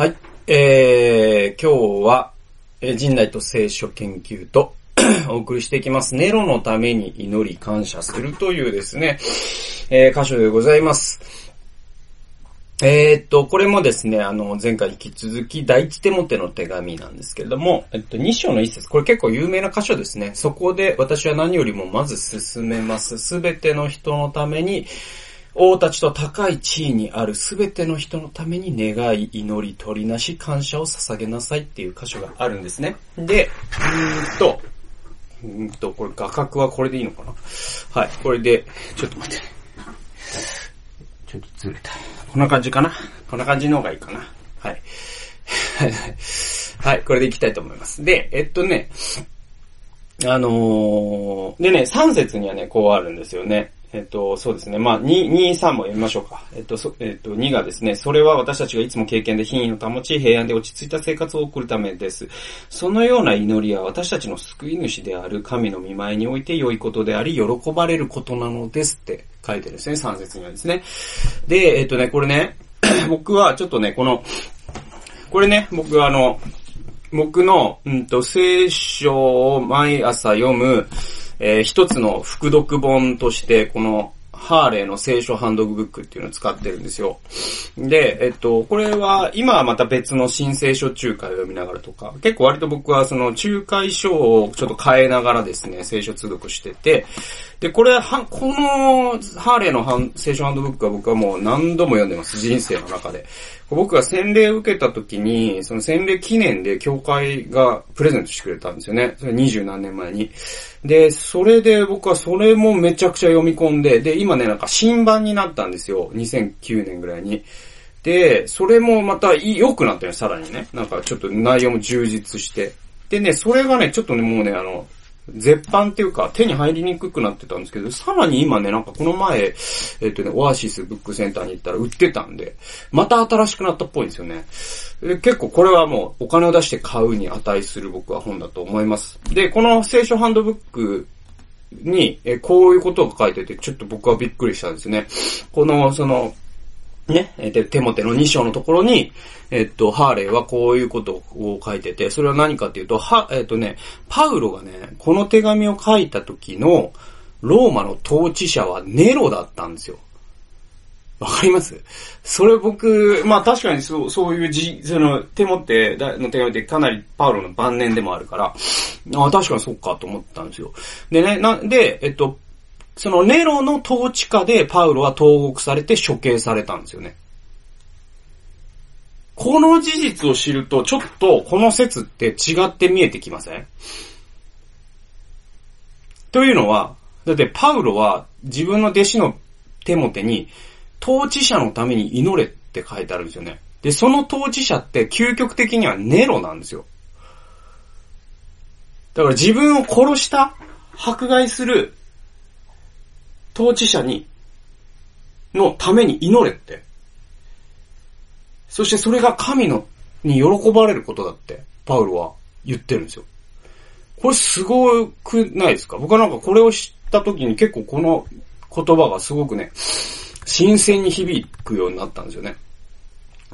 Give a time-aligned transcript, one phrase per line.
[0.00, 0.16] はい。
[0.46, 2.32] えー、今日は、
[2.80, 4.74] えー人内と聖書研究と
[5.28, 6.14] お送りしていきます。
[6.14, 9.18] ネロのために祈り感謝するというですね、
[9.90, 11.52] えー、箇所でございます。
[12.82, 20.30] えーっと、これもですね、あの、前回引き続き、第一手モテの手紙なんですけれども、えっと、2章の一節、これ結構有名な箇所ですね。
[20.32, 23.18] そこで私は何よりもまず進めます。
[23.18, 24.86] すべての人のために、
[25.54, 32.96] 王たちと高い地位にあるすべての人のために願い、祈り、取りなし、感謝を捧げなさいっていう箇所があるんですね。
[33.16, 34.60] で、うーんと、
[35.42, 37.34] うんと、これ画角はこれでいいのかな？
[37.90, 39.46] はい、これで、ちょっと待って。
[41.26, 41.90] ちょっとずれた。
[42.30, 42.92] こんな感じかな？
[43.28, 44.18] こんな感じの方がいいかな？
[44.58, 44.82] はい。
[45.78, 46.16] はい、はい。
[46.78, 48.04] はい、これでいきたいと思います。
[48.04, 48.90] で、えっとね、
[50.26, 53.72] あのー、でね、3節にはね、こうあるんですよね。
[53.92, 54.78] えっと、そうですね。
[54.78, 56.44] まあ、2、2、3も読みましょうか。
[56.54, 62.28] えっと、そ、えっと、2がですね、それは私たちがいつも経験で品位を保ち、平安で落ち着いた生活を送るためです。
[62.68, 70.82] そのような祈りは私たちの救い主である神の見舞いにおいて良いことであり、喜ばれることなのですって書いてるんですね、3節にはですね。
[71.48, 72.56] で、えっとね、これね、
[73.08, 74.22] 僕はちょっとね、この、
[75.30, 76.40] これね、僕はあの、
[77.12, 80.86] 僕の、うんと、聖書を毎朝読む、
[81.42, 87.20] えー一つの副読本として、この、ハーレーの聖書ハンドブックっていうのを使ってるんですよ。
[87.76, 97.04] で、えっと、これは、今はまた別の新聖書仲介を読みながらとか、結構割と僕はその仲介書をちょっと変えながらですね、聖書通読してて、
[97.60, 103.26] で、これは、この、ハーレーの聖書ハンドブックは僕はもう何度も読んでます、人生の中で。
[103.68, 109.14] 僕が洗礼を受けた時に、その洗礼記念で教会がプレゼントしてくれたんですよね。
[109.18, 110.30] それ二十何年前に。
[110.84, 116.08] で、それで僕はそれもめちゃくちゃ読み込んで、で、今今ね、なんか新版になったんですよ。
[116.14, 117.42] 2009年ぐらいに。
[118.04, 120.68] で、それもまた良くなったよ、さらにね。
[120.72, 122.72] なんかちょっと内容も充実して。
[123.08, 124.86] でね、それがね、ちょっとね、もうね、あの、
[125.36, 129.52] 絶版っていうか手に入りにくくなってたんですけど、さらに今ね、なんかこの前、
[130.00, 132.54] えっとね、オアシスブックセンターに行ったら売ってたんで、
[132.92, 134.44] また新しくなったっぽいんですよね。
[135.02, 139.18] で結構これはもうお金を出して買うに値する僕は本だと思います。
[139.32, 141.08] で、この聖書ハンドブック
[141.72, 145.06] に、えこういうことが書いてて、ちょっと僕はびっくりしたんですね。
[145.52, 146.34] この、その、
[147.06, 149.12] ね、えで、テモテの2章のところに、
[149.50, 153.76] えっと、ハーレーはこういうことを書いてて、それは何かっていうと、は、えっとね、
[154.08, 156.92] パウロがね、この手紙を書いた時の、
[157.42, 159.98] ローマの統治者はネロだったんですよ。
[161.20, 161.78] わかります？
[162.24, 170.72] それ僕、まあ確かにそう、そういうじ、その、手持っての手紙ってかなりパウロの晩年でもあるから、ああ確かにそうかと思ったんですよ。
[171.10, 172.38] でね、なんで、えっと、
[172.96, 177.14] そのネロの統治下でパウロは投獄されて処刑されたんですよね。
[179.34, 183.66] この事実を知ると、ちょっとこの説って違って見えてきません？
[186.32, 186.94] というのは、
[187.26, 189.36] だってパウロは自分の弟子の
[189.84, 190.48] テモテに、
[191.02, 193.60] 統治者のために祈れって書いてあるんですよね。
[193.82, 196.84] で、その統治者って究極的にはネロなんですよ。
[199.14, 200.54] だから自分を殺した、
[200.96, 201.94] 迫害する
[203.54, 204.26] 統治者に、
[205.54, 206.82] のために祈れって。
[208.68, 209.86] そしてそれが神の、
[210.22, 212.32] に喜ばれることだって、パウロは
[212.64, 213.24] 言ってるんですよ。
[214.20, 215.96] これすごくないですか？
[215.96, 218.26] 僕はなんかこれを知った時に結構この
[218.72, 219.72] 言葉がすごくね、
[220.50, 222.56] 新鮮に響くようになったんですよね。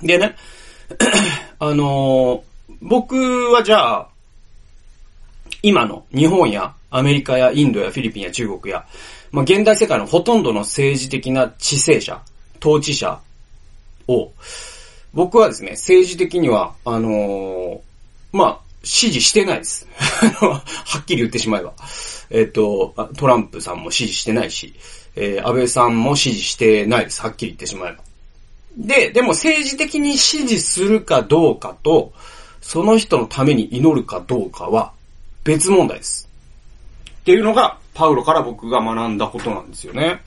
[0.02, 0.34] でね、
[1.60, 3.16] あのー僕
[3.52, 4.08] はじゃあ、
[5.62, 8.84] 今の日本やアメリカやインドやフィリピンや中国や、
[9.30, 12.20] まあ、現代世界のほとんどの政治的な知性者、
[12.60, 13.20] 統治者
[14.08, 14.32] を、
[15.12, 17.80] 僕はですね、政治的には、あのー
[18.32, 19.86] まあ、支持してないです。
[19.98, 20.62] は
[20.98, 21.74] っきり言ってしまえば。
[22.30, 24.74] えっ、と、トランプさんも支持してないし、
[25.16, 27.22] えー安倍さんも支持してないです。
[27.22, 27.98] はっきり言ってしまえば。
[28.76, 32.12] で、でも政治的に支持するかどうかと、
[32.60, 34.92] その人のために祈るかどうかは
[35.42, 36.28] 別問題です。
[37.20, 40.20] っていうのが、パウロから僕が学んだことなんですよね。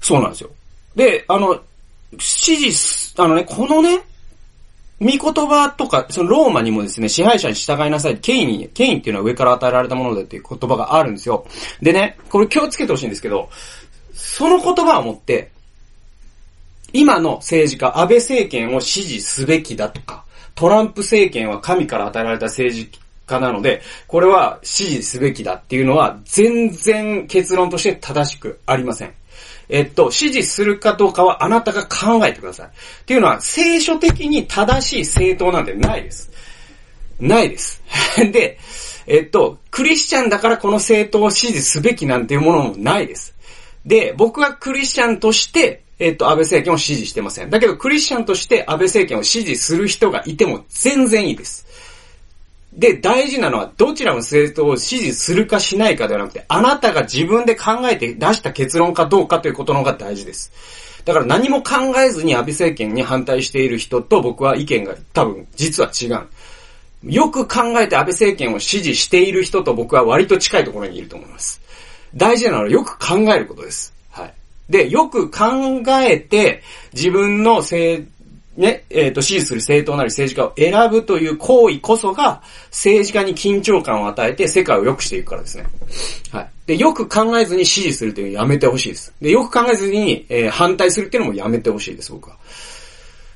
[0.00, 0.50] そうなんですよ。
[0.96, 1.60] で、あの、
[2.18, 4.00] 支持す、あのね、このね、
[5.02, 8.18] 御言葉とか、そのローマにもですね、支配者に従いなさい。
[8.18, 11.44] 権威に、権威っていうのは上から与えられたものだっていう言葉があるんですよ。
[11.80, 13.50] でね、これ気をつけてほしいんですけど、
[14.14, 15.50] その言葉をもって、
[16.92, 22.90] 今の政治家、安倍政権を支持すべきだとか、トランプ政権は神から与えられた政治
[23.26, 29.14] 家なので、これは支持すべきだっていうのは全然結論として正しくありません。
[29.72, 32.66] えっと、支持するかどうかはあなたが考えてください。
[32.66, 32.70] っ
[33.06, 36.30] ていうのは、聖書的に正しい政党なんてないです。
[37.18, 37.82] ないです。
[38.30, 38.58] で、
[39.06, 43.34] えっと、クリスチャンだからこの政党を支持すべきなんていうものもないです。
[43.86, 47.48] で、僕はクリスチャンとして、えっと、安倍政権を支持してません。
[47.48, 51.66] だけど、クリスチャンとして安倍政権を支持する人がいても全然いいです。
[52.72, 60.50] で、大事なのは、どちらの政党を支持するかしないかではなくて、あなたが自分で考えて出した結論かどうかということの方が大事です。
[61.04, 66.28] だから何も考えずに安倍政権に反対している人と僕は意見が多分実は違う。
[67.02, 71.60] よく考えて安倍政権を支持している人と僕は割と近いところにいると思います。
[72.14, 73.92] 大事なのはよく考えることです。
[74.10, 74.34] はい。
[74.70, 78.08] で、よく考えて自分の政
[78.56, 85.64] ね、えっ、ー、と、支持する政党なり政治家を選ぶという行為こそが、政治家に緊張感を与えて世界を良くしていくからですね。
[86.30, 86.50] はい。
[86.66, 89.14] で、よく考えずに支持するというのをやめてほしいです。
[89.22, 92.36] で、よく考えずに、えー、反対するっていうのもやめてほしいです、僕は。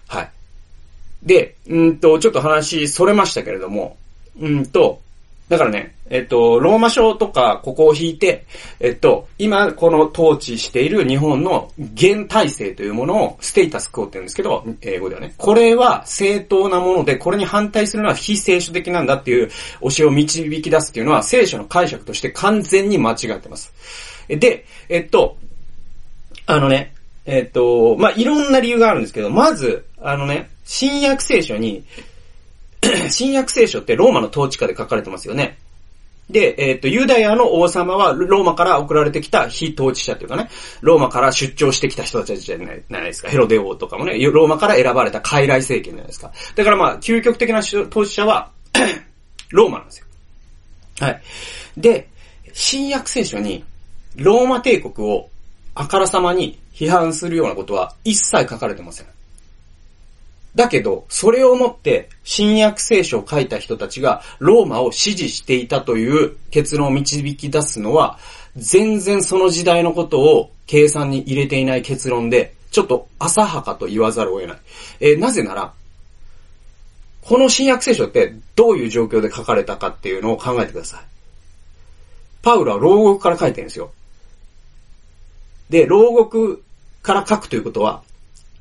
[0.07, 0.31] はい。
[1.23, 3.97] で、うんと、ちょっと話、それましたけれども、
[4.39, 5.01] うんと、
[5.49, 8.45] だからね、えっと、ローマ書とか、ここを引いて、
[8.79, 15.35] えっと、今、この統治している日本の現体制というものを、ステータスクオって言うんですけど、英語ではね。
[15.37, 19.49] これは正当なもので、これに反対するのは非聖書的なんだっていう
[19.81, 23.73] 教えを導き出すっていうのは、聖書の解釈として完全に間違ってます。
[24.29, 25.37] で、えっと、
[26.47, 26.95] あのね、
[27.25, 31.85] えっと、まあ、いろんな理由があるんですけど、まず、あのね、新約聖書に、
[33.11, 35.59] 新約聖書ってローマの統治下で書かれてますよね。
[36.29, 40.49] で、えっ、ー、と、ユダヤの王様はローマから送られてきた非統治者というかね、
[40.81, 43.29] ローマから出張してきた人たちじゃないですか。
[43.29, 46.33] ヘロデ王とかもね、ローマから選ばれた傀儡政権じゃないですか。
[46.57, 48.51] だからまあ、究極的な統治者は
[49.51, 50.07] ローマなんですよ。
[51.01, 51.23] はい。
[51.77, 52.09] で、
[52.53, 53.65] 新約聖書に、
[54.17, 55.29] ローマ帝国を
[55.75, 59.07] あからさまに批判するようなことは一切書かれてません。
[60.57, 68.19] だけど、それをもって、新約聖書を書いた人たちが、ローマを支持していたという結論を導き出すのは、
[68.57, 74.59] 全然その時代のことを計算に入れていない結論で、ちょっと浅はかと言わざるを得ない。
[75.01, 75.75] えー、なぜなら、
[77.21, 81.01] この新約聖書ってどういう状況で書かれたかっていうのを考えてください。
[82.41, 83.91] パウロは牢獄から書いてるんですよ。
[85.69, 86.63] で、牢獄
[87.03, 88.03] から書くということは、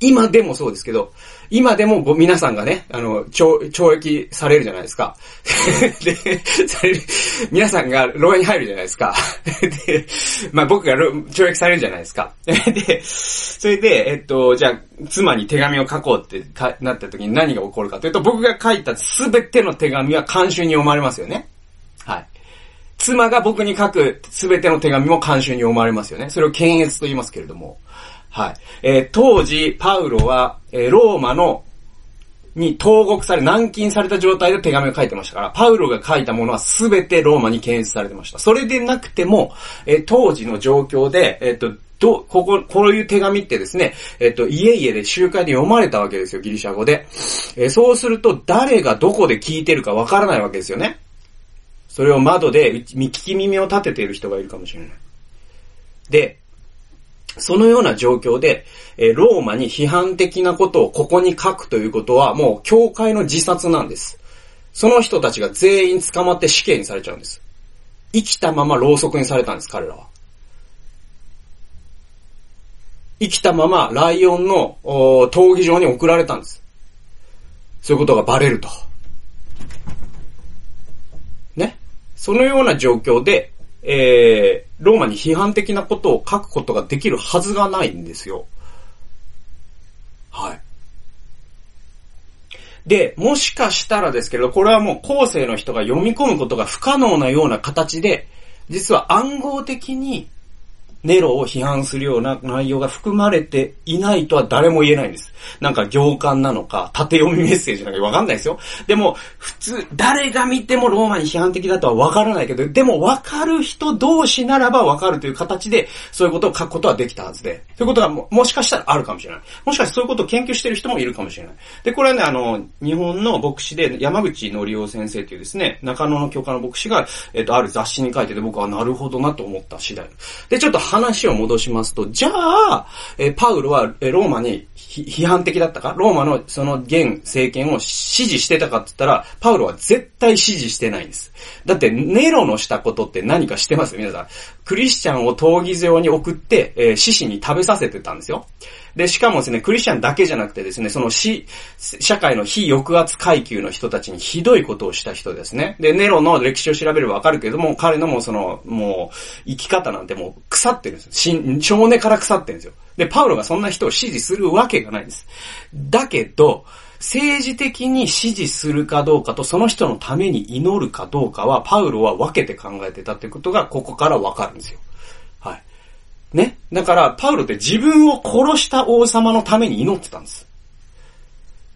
[0.05, 1.11] 今でもそうですけど、
[1.49, 5.15] 今でも皆さんがね、あの、懲、懲役されるじゃないですか。
[6.05, 6.15] で、
[6.67, 7.01] される、
[7.51, 9.15] 皆さんが牢屋に入るじゃないですか。
[9.87, 10.05] で、
[10.51, 12.33] まあ僕が懲役されるじゃないですか。
[12.45, 14.79] で、それで、えっと、じゃあ、
[15.09, 21.47] 妻に手紙を書こうってかなった時に何が起こるかというと、僕が書いたすべての手紙は監修に読まれますよね。
[22.05, 22.25] はい。
[22.99, 26.29] 妻が僕に書くすべての手紙も監修に読まれますよね。
[26.29, 27.79] それを検閲と言いますけれども。
[28.35, 28.53] はい。
[28.83, 31.63] えー、当時、パウロは、えー、ローマの、
[32.53, 38.39] に投獄され、軟禁された状態で手紙を書いてましたから、パウロが書いたものはすべてローマに検閲されてました。
[38.39, 39.53] それでなくても、
[39.85, 47.07] えー、当時の状況で、えっ、と、ど、ここ、こういう手紙ってですね、えっと、家々で集会で読まれたわけですよ、ギリシャ語で。
[47.55, 50.99] え、そうすると、誰がどこで聞いてるかわからないわけですよね。
[51.87, 54.89] それを窓で、聞き耳を立てている人がいるかもしれない。
[56.09, 56.37] で、
[57.37, 58.65] そのような状況で、
[58.97, 64.17] えローマに批判的なことをここに書くということは、もう教会の自殺なんです。
[64.73, 67.41] その人たちが全員捕まって死刑にされちゃうんです。
[68.13, 70.07] 生きたままろうそくにされたんです、彼らは。
[73.19, 76.61] 生きたままライオンの闘技場に送られたんです。
[77.81, 78.67] そういうことがバレると。
[81.55, 81.77] ね？
[82.15, 83.53] そのような状況で、
[83.87, 88.45] えー、ローマに批判的なことを書くことができるはずがないんですよ。
[90.31, 90.61] はい。
[92.87, 98.27] で、もしかしたらですけど、これはもう後世の人が読み込むことが不可能なような形で、
[98.69, 100.27] 実は暗号的に
[101.05, 105.31] ネロを批判するような内容が含まれていないとは誰も言えないんです。
[105.59, 108.57] なんか行間なのか、縦読みメッセージなんかわかんないですよ。
[108.87, 117.63] でも、普通、誰が見てもローマに批判的だとはわからないけど、でもわかる人同士ならばわかるという形で、そういうことを書くことはできたはずで。
[117.77, 119.41] そういうことがももしかしたらあるかもしれない。
[119.65, 121.55] もしかしてそういうことを研究してる人もいるかもしれない。
[121.83, 130.07] で、これはね、あの、日本の牧師で山口のりお先生というですね、中野の教科の牧師が、えっと、ある雑誌に書いてて僕はなるほどなと思った次第。
[130.49, 132.87] で、ちょっと話を戻しますと、じゃあ、
[133.17, 135.93] えパウロは、えローマに批判的だったか？
[135.97, 141.33] ローマのその現政権を支持してたかって言ったら、パウロは絶対支持してないんです。
[141.65, 143.97] だって、ネロのしたことって何かしてます？
[143.97, 144.27] 皆さん。
[144.65, 148.47] クリスチャンを闘技場に送って、えー、獅子に食べさせてたんですよ。
[148.95, 151.45] で、しかもですね、クリスチャンだけじゃなくてですね、その死、
[151.77, 155.75] 社会の非抑圧階級の人たちにひどいことをした人ですね。
[155.79, 161.61] で、ネロの歴史を調べればわかるけども、彼のもその、もう、生き方なんてもう腐ってるんですよ。
[161.61, 162.73] 少年から腐ってるんですよ。
[162.97, 165.27] で、パウロがそんな人を支持するわけがないんです。
[165.75, 166.65] だけど、
[166.99, 174.79] 政治的に支持するかどうかとその人のために祈るかどうかは、パウロは分けて考えてたってことが、ここからわかるんですよ。
[175.39, 175.63] はい。
[176.33, 176.57] ね。
[176.71, 180.47] だから、パウロって自分を殺した王様のために祈ってたんです。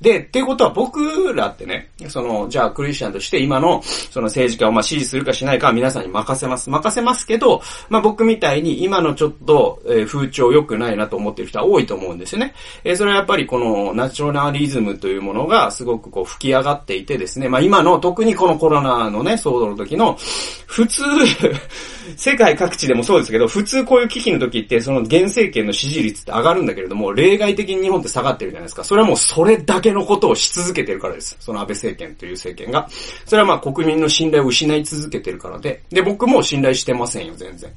[0.01, 6.69] で、っていうことは僕らってね、その、じゃあクリスチャンとして今の、その政治家をまあ支持するかしないかは皆さんに任せます。
[6.69, 12.53] 任せますけど、まあ僕みたいに今のちょっと、えー、風潮良くないなと思ってる人は多いと思うんですよね。
[12.85, 20.17] えー、それはやっぱりこのナチョナリズムというものがすごくこう吹き上がっていてですね、まあ今の特にこのコロナのね、騒動の時の、
[20.69, 21.03] 普通
[22.15, 28.83] 世界各地でもそうですけど、普通こういう危機の時って、その現政権の支持率って上がるんだけれども、例外的に日本って下がってるじゃないですか。
[28.83, 31.35] それはもうそれだけのことをし続けてるからです。
[31.39, 32.88] その安倍政権という政権が。
[33.25, 37.71] それはまあ国民の信頼を失い続けてるからで、で、僕も信頼してませんよ、全然。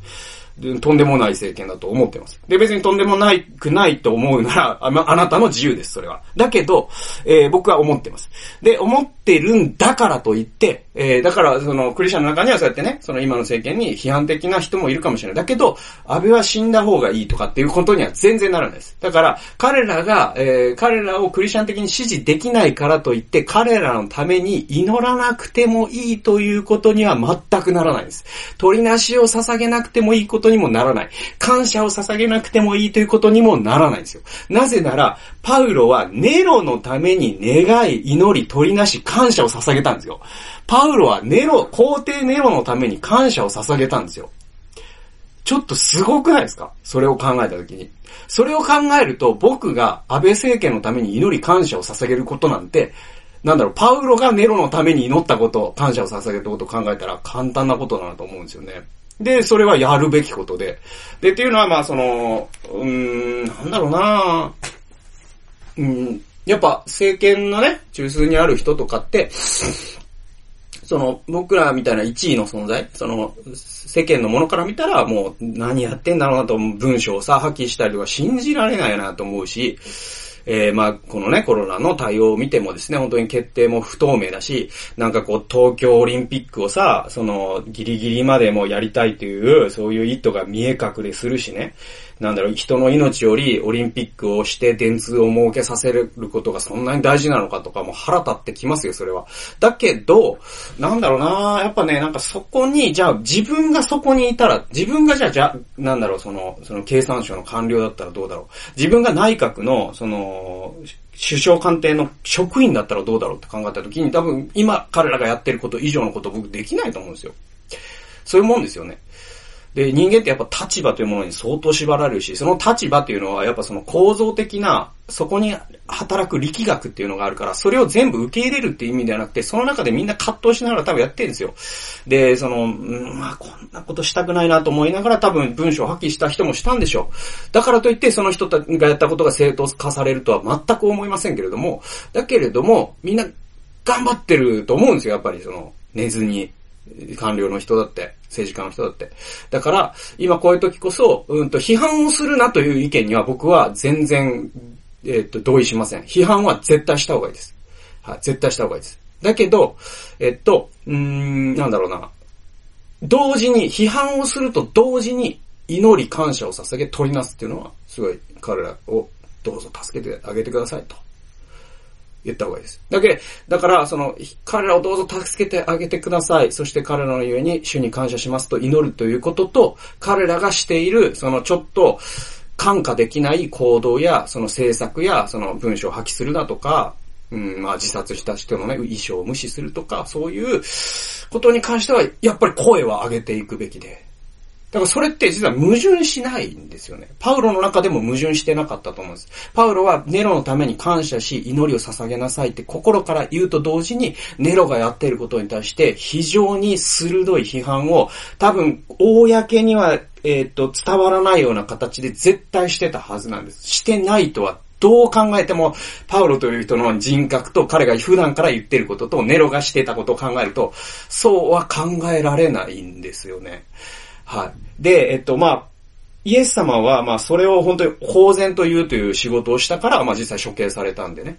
[0.81, 2.41] とんでもない政権だと思ってます。
[2.47, 6.23] で、別にとんでもないくないと思うなら、ああなたの自由です、それは。
[6.37, 6.89] だけど、
[7.25, 8.31] えー、僕は思ってます。
[8.61, 15.37] で、思ってるんだからといって、えー、だから、その、クリスチャンの中にはそうやってね、その今の政権に批判的な人もいるかもしれない。
[15.37, 18.97] だけど、安倍は死んだ方がいいとかっていうことには全然ならないです。
[19.01, 28.25] だから、彼らが、えー、彼らをクリスチャン的に支持できないからといって、彼らのために祈らなくてもいいということには全くならないです。
[28.59, 31.11] 取りなしを捧げなくてもいいことことにもならない。
[31.39, 34.23] 感謝を捧げなくてもいいということにもならないんですよ。
[34.49, 40.21] なぜなら、パウロはネロのために願い、祈り、取りなし、感謝を捧げたんですよ。
[40.67, 44.31] パウロはネロ、皇帝ネロのために感謝を捧げたんですよ。
[45.45, 46.73] ちょっとすごくないですか？
[46.83, 47.89] それを考えたときに。
[48.27, 52.93] それを考えると、僕が安倍政権のために祈り感謝を捧げることなんて、
[53.43, 58.83] なんだろう、パウロがネロのために祈ったこと、感謝を捧げたことを考えたら簡単なことだなと思うんですよね。
[59.21, 60.79] で、それはやるべきことで。
[61.21, 64.53] で、っていうのは、まあ、その、うーん、なんだろうな
[65.79, 79.79] うん、やっぱ政権のね、中枢にある人とかって、その、僕らみたいな1位の存在、その、世間のものから見たらもう何やってんだろうなと文章をさ、破棄したりとか信じられないなと思うし、
[80.47, 91.75] えー、まあ、このね、コロナの対応を見てもですね、本当に決定も不透明だし、なんかこう、東京オリンピックをさ、その、ギリギリまでもやりたいという、そういう意図が見え隠れするしね。
[92.23, 99.27] なんだろう、人の命よりオリンピックをして電通を設けさせることがそんなに大事なのかとかも腹立ってきますよ、それは。
[99.59, 100.39] だけど、
[100.79, 108.47] なんだろうなやっぱね、なんかそこに、じゃあ自分がそこにいたら、自分がじゃあ、じゃあ、なんだろう、その、その経産省の官僚だったらどうだろう。
[108.77, 110.77] 自分が内閣の、その、
[111.21, 117.33] 首相官邸の職員だったらどうだろうって考えたときに多分今彼らがやってること以上のこと僕できないと思うんですよ。
[118.25, 118.99] そういうもんですよね。
[119.75, 125.55] で、人間ってやっぱ立場というものに相当縛られるし、その立場っていうのはやっぱその構造的な、そこに
[125.87, 131.55] 働く力学っていうのがあるから、それを全部受け入れるっていう意味ではなくて、その中でみんな葛藤しながら多分やってるんですよ。
[132.07, 137.15] で、その、うん、まあこんなことしたくないなと思いながら多分文章を破棄した人もしたんでしょう。
[137.53, 143.25] だからといってその人がやったことが正当化されるとは全く思いませんけれども、だけれども、みんな
[143.85, 146.51] 頑張ってると思うんですよ、やっぱりその、寝ずに。
[147.17, 149.11] 官僚の人だって、政治家の人だって。
[149.51, 154.51] だから、今こういう時こそ、うんと、批判をするなという意見には僕は全然、
[155.05, 156.03] えっ、と、同意しません。
[156.03, 157.55] 批判は絶対した方がいいです。
[158.03, 158.99] はい、絶対した方がいいです。
[159.23, 159.77] だけど、
[160.19, 162.09] えっと、うん、なんだろうな。
[163.03, 169.09] 同時に、批判をすると同時に、祈り感謝を捧げ取りなすっていうのは、すごい彼らを
[169.43, 170.97] どうぞ助けてあげてくださいと。
[172.25, 172.81] 言った方がいいです。
[172.91, 176.53] だけ、だから、その、彼らをどうぞ助けてあげてください。
[176.53, 181.99] そして彼らのゆえに主に感謝しますと祈るということと、彼らがしている、そのちょっと、
[182.57, 186.95] 感化できない行動や、その政策や、その文章を破棄するなとか、
[187.33, 190.63] うん、まあ自殺した人のね、衣装を無視するとか、そういう
[191.31, 194.12] ことに関しては、やっぱり声は上げていくべきで。
[194.73, 197.09] だからそれって実は矛盾しないんですよね。
[197.19, 199.29] パウロの中でも矛盾してなかったと思うんです。
[199.53, 213.69] パウロはネロのために感謝し、祈りを捧げなさいって心から言うと同時に、ネロがやっていることに対して非常に鋭い批判を、多分、公には、えっ、ー、と、伝わらないような形で絶対してたはずなんです。
[213.69, 215.75] してないとはどう考えても、
[216.09, 220.73] パウロという人の人格と彼が普段から言ってることとネロがしてたことを考えると、
[221.09, 223.65] そうは考えられないんですよね。
[224.33, 224.83] はい。
[224.83, 225.65] で、えっと、まあ、
[226.25, 231.37] イエス様は、まあ、それを本当に公然と言うという仕事をしたから、まあ、実際処刑されたんでね。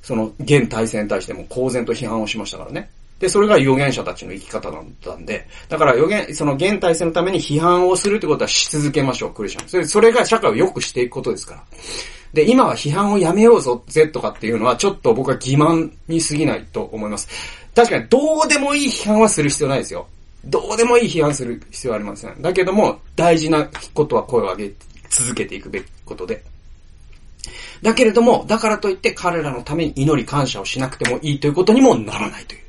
[0.00, 2.88] その、現体制に対しても公然と批判をしましたからね。
[3.18, 9.68] で、それが預言者たちの生き方だったんで、だから預言、その現体制のために批判をするってことはし続けましょう、クリスチャン。
[9.68, 11.64] それそれが社会を良くしていくことですから。
[12.32, 17.28] で、今は批判をやめようぞ、ぜとかっていうのは、ちょっと僕は欺瞞に過ぎないと思います。
[17.74, 20.06] 確かに、どうでもいい批判はする必要ないですよ。
[20.44, 22.40] どうでもいい批判する必要はありません。
[22.40, 24.72] だけども、大事なことは声を上げ
[25.10, 26.42] 続けていくべきことで。
[27.82, 32.60] だけれども、だからといって彼らのために祈り感謝をしなくてもいいということにもならないという。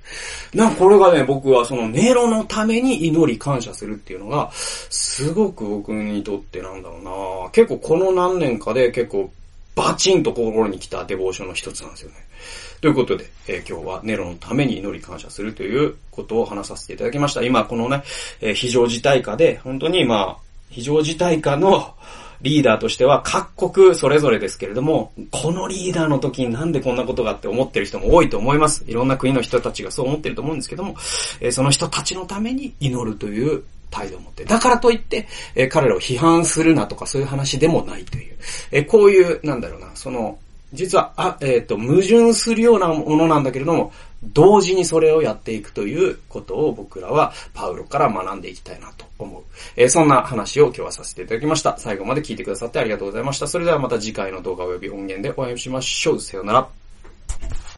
[0.54, 7.04] なこれがね、僕はそのネロのために祈り感謝するっていうのが、すごく僕にとってなんだろう
[7.46, 9.32] な結構この何年かで結構
[9.76, 12.16] バチンと心に来たデボーションの一つなんですよね。
[12.82, 17.44] ということで、えー、今日はネロのために祈り感謝するということを話させていただきました。
[17.44, 18.04] 今このね、
[18.42, 20.38] えー、非常事態下で、本当にまあ、
[20.70, 21.94] 非常事態下の
[22.42, 28.84] リーダーとしては各国それぞれですけれども、このリーダーの時になんでこんなことがって思ってる人も多いと思います。
[28.88, 30.96] いろんな国の人たちがそう思ってると思うんですけども、
[31.40, 34.46] えー、その人たちのために祈るという態度を持って。
[34.46, 38.38] だからといって、えー、彼らを批判するなとかそういう話でもないという。
[38.72, 40.40] えー、こういう、なんだろうな、その、
[40.74, 43.92] 実は、あ、えっ、ー、と、矛盾するようなものなんだけれども、
[44.24, 49.44] 同時にそれをやっていくということを僕らはパウロから学んでいきたいなと思う。
[49.76, 51.78] えー、そんな話を今日はさせていただきました。
[51.78, 53.48] 最後まで聞いてくださってありがとうございました。
[53.48, 56.20] それではまた次回の動画及び音源でお会いしましょう。
[56.22, 56.70] さようなら。